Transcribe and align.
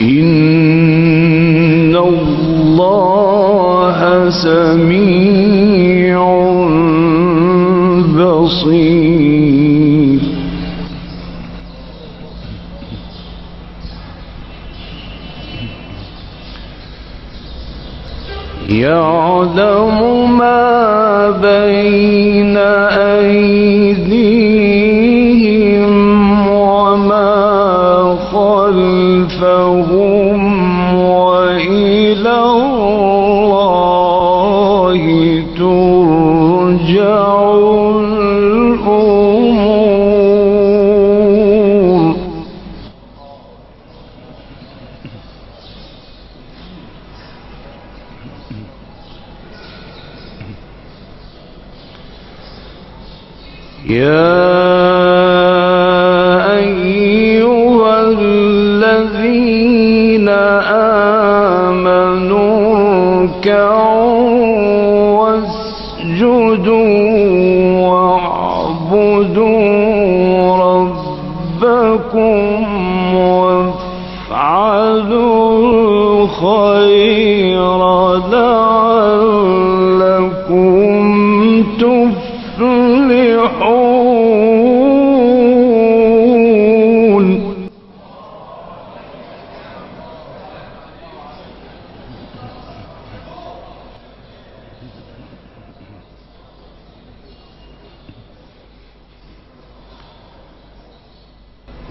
إن 0.01 1.95
الله 1.95 4.29
سميع 4.29 5.36
يعلم 18.69 20.37
ما 20.37 21.29
بين 21.41 22.57
أيديهم 24.27 24.87
وما 26.49 28.17
خلفهم 28.31 29.73
وإلى 30.99 32.33
الله 32.39 32.76
يا 53.89 54.47
أيها 56.57 58.01
الذين 58.01 59.47
آمنوا 61.59 62.57
اركعوا 63.23 64.26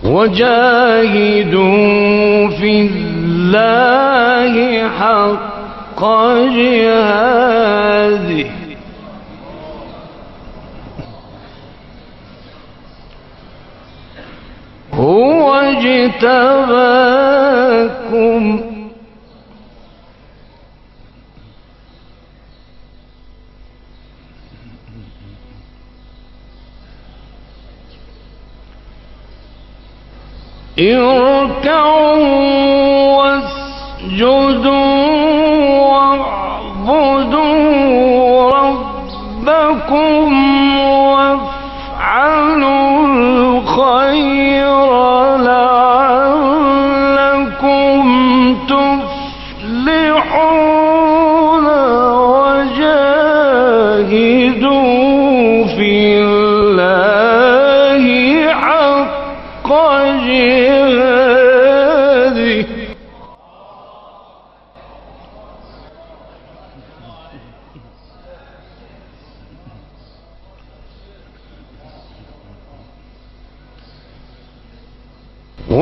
وجاهدوا 0.07 1.79
في 2.49 2.81
الله 2.81 4.89
حق 4.89 6.05
جهاده. 6.57 8.47
هو 14.95 15.55
اجتباكم 15.55 16.67
اركعوا 30.79 32.17
واسجدوا 33.19 34.96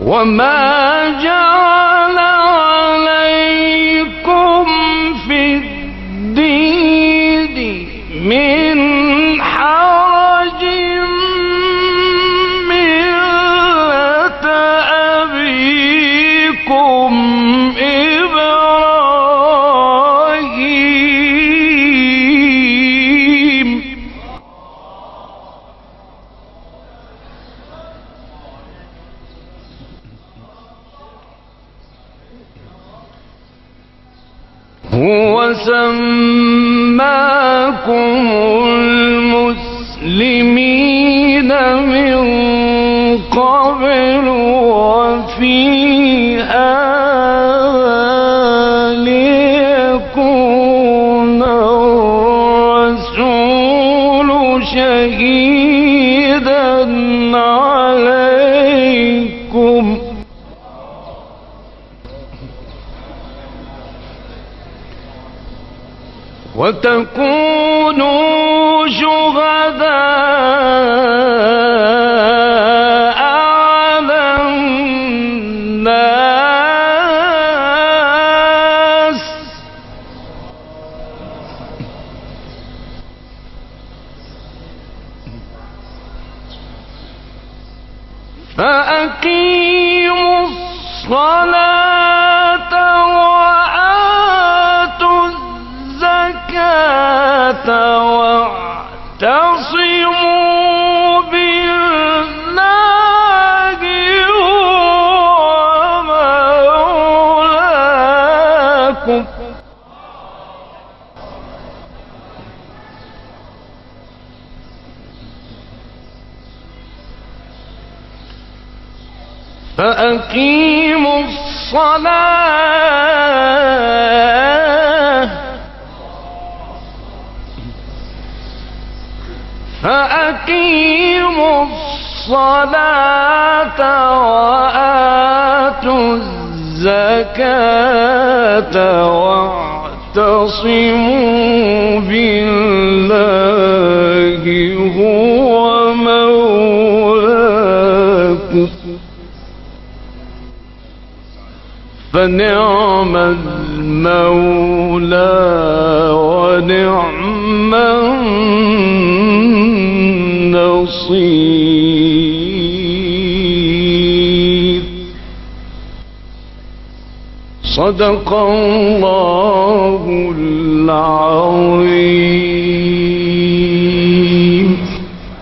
وما 0.00 1.08
جعل 1.22 2.18
عليكم 2.18 3.02
هو 35.02 35.52
سماكم 35.66 37.02
المسلمين 40.02 41.48
من 41.86 42.16
قبل 43.18 44.28
وفي 44.28 45.81
وتكونوا 66.62 68.22
شهداء 68.88 69.92
على 73.18 74.36
الناس. 74.42 74.72
فأقيموا 88.56 90.46
الصلاة 90.46 91.81
فأقيموا 119.78 121.22
الصلاة. 121.24 122.12
فأقيموا 129.82 131.64
الصلاة 131.64 133.80
وآتوا 134.28 136.12
الزكاة 136.82 138.76
واعتصموا 140.16 142.00
بالله 142.00 143.12
هو 144.98 145.51
فنعم 152.12 153.16
المولى 153.16 153.72
ونعم 156.12 157.74
النصير. 157.74 158.42
صدق 167.76 168.32
الله 168.32 170.02
العظيم. 170.38 171.32